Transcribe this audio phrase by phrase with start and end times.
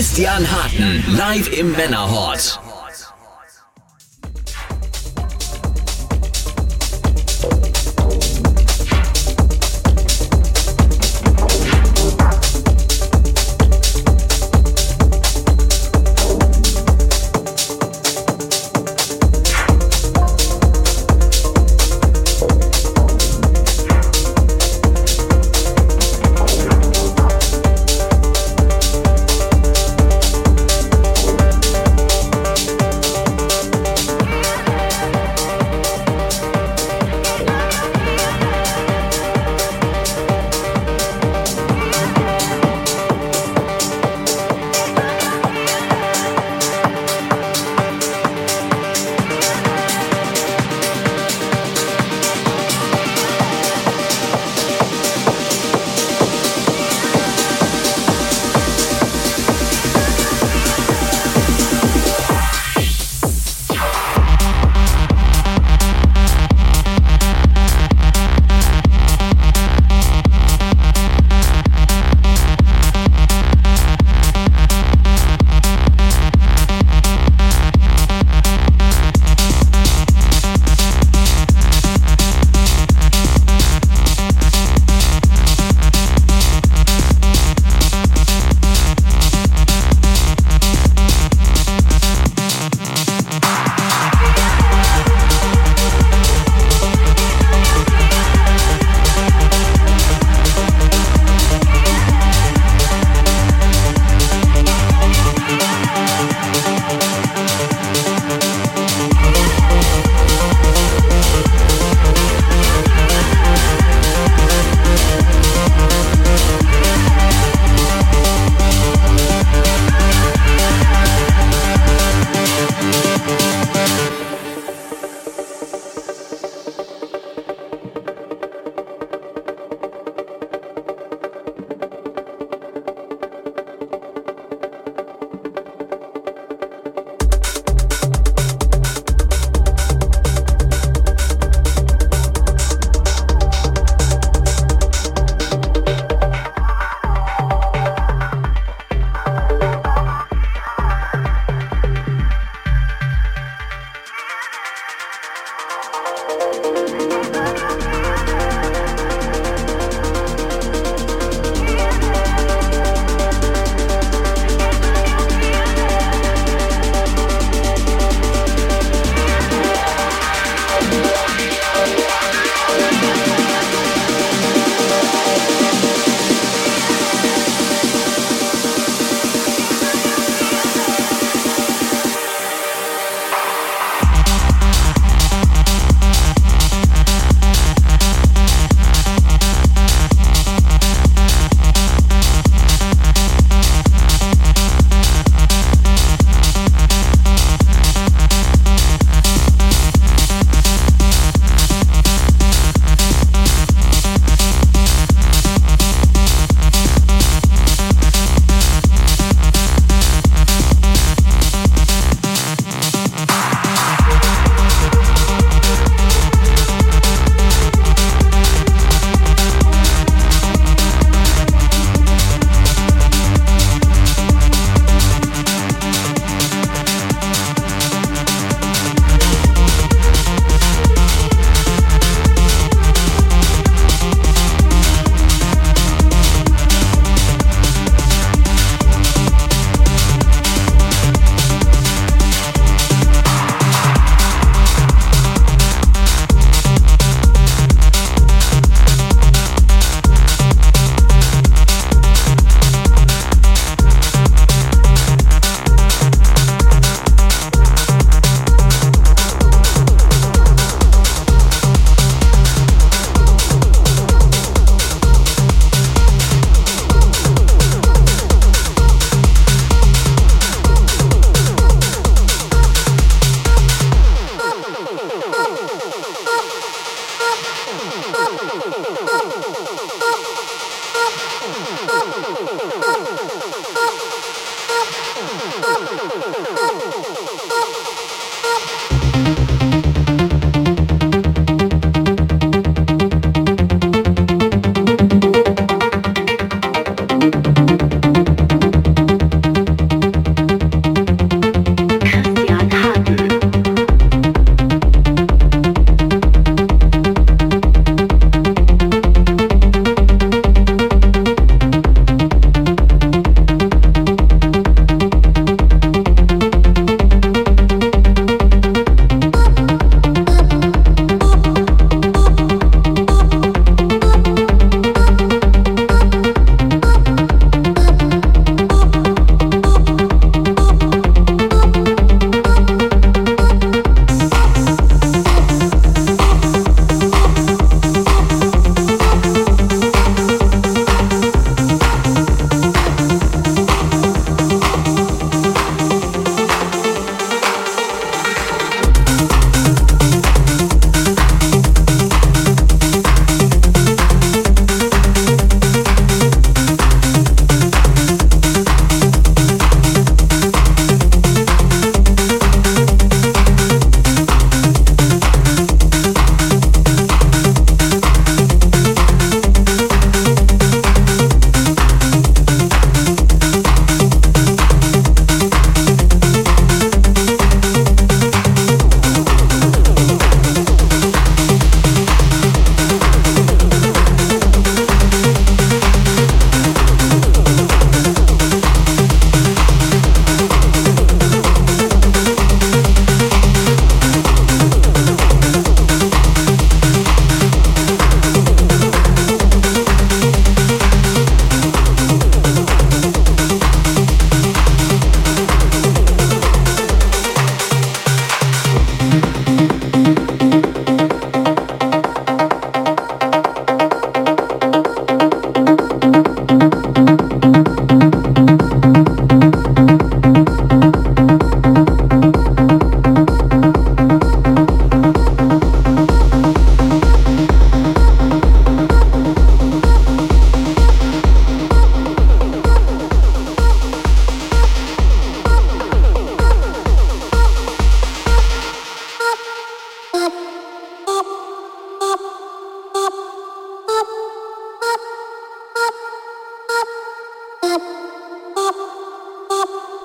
[0.00, 2.58] Christian Harten, live im Männerhort.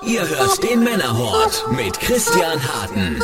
[0.06, 3.20] Ihr hört den Männerhort mit Christian Harten.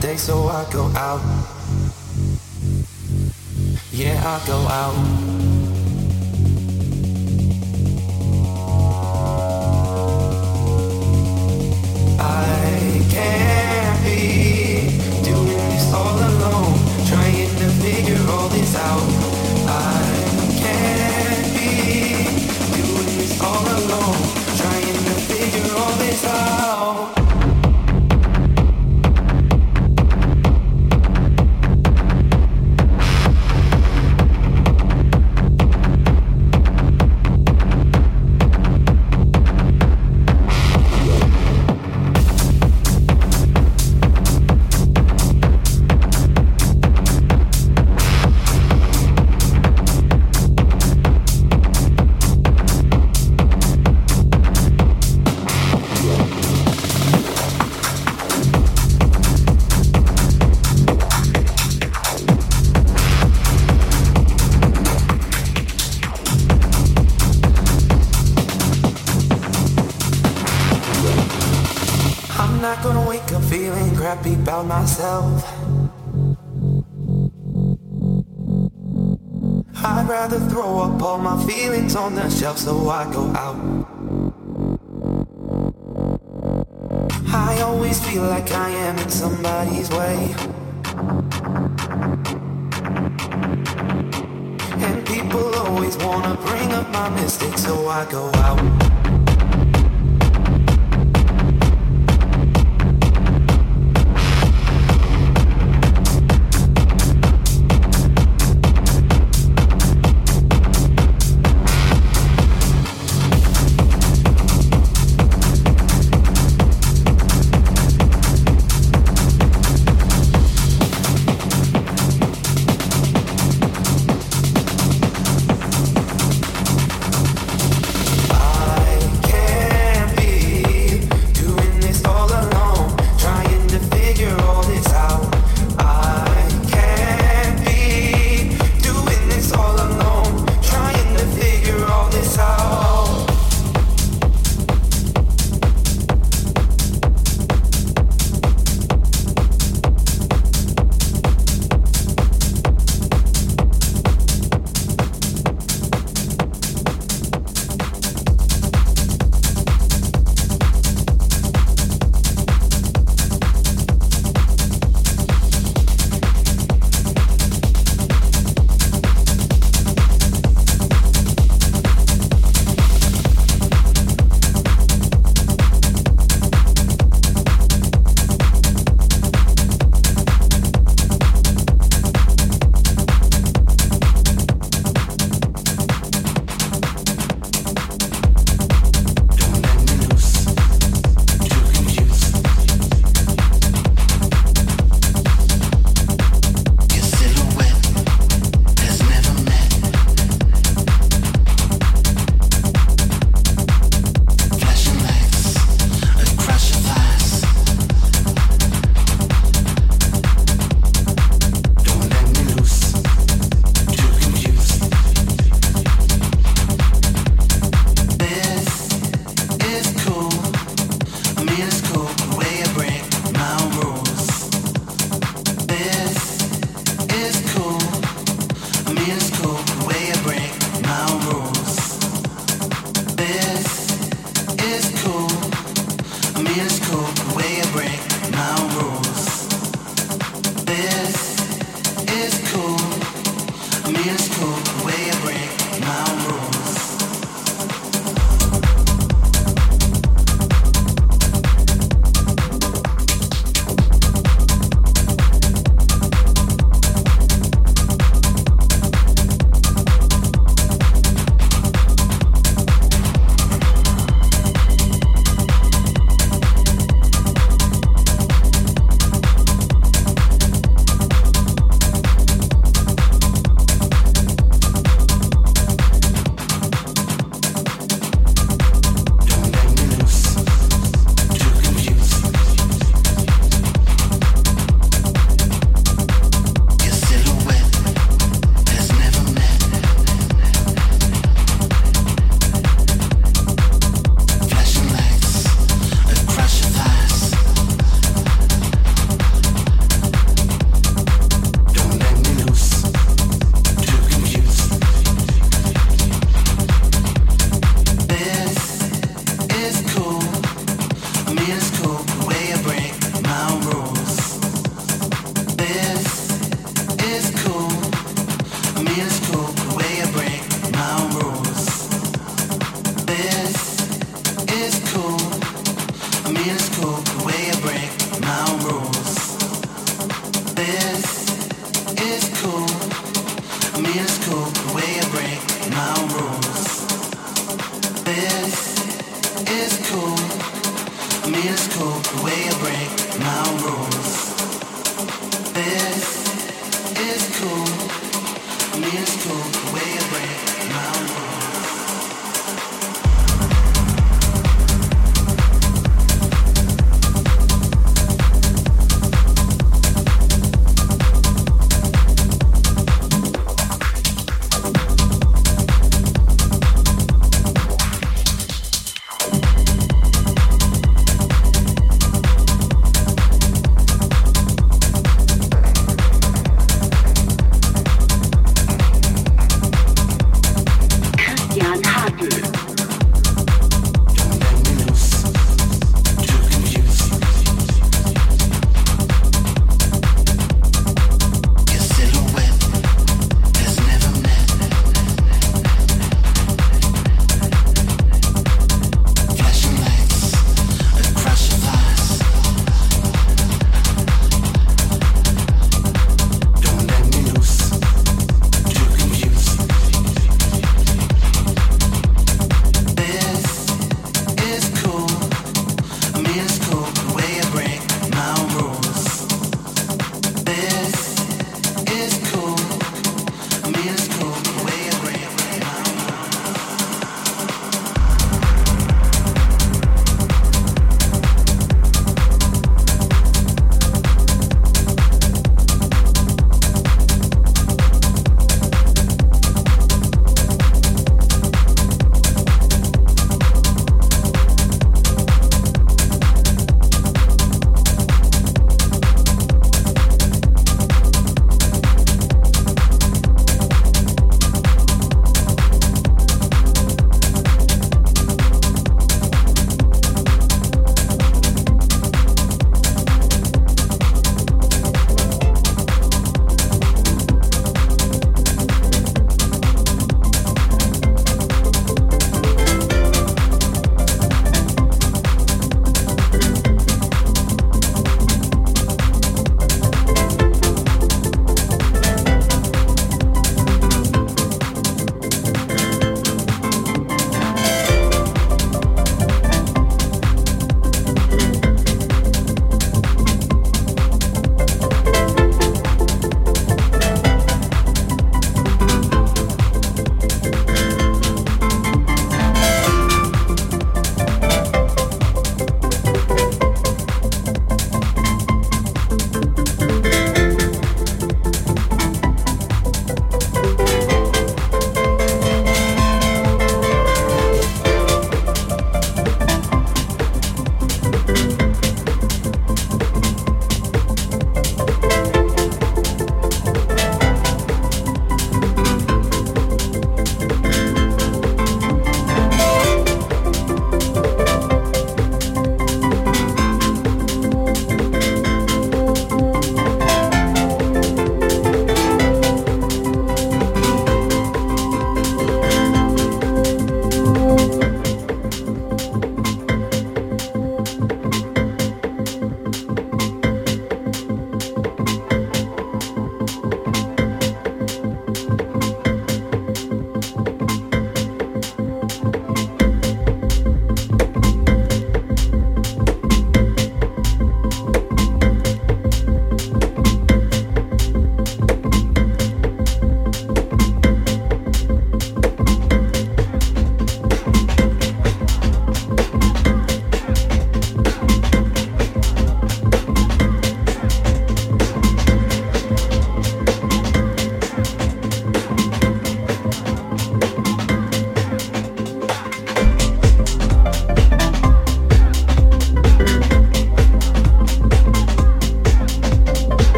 [0.00, 0.79] Day, so I go
[82.00, 83.58] on the shelf so I go out.
[87.28, 90.34] I always feel like I am in somebody's way.
[94.86, 98.89] And people always wanna bring up my mistakes so I go out.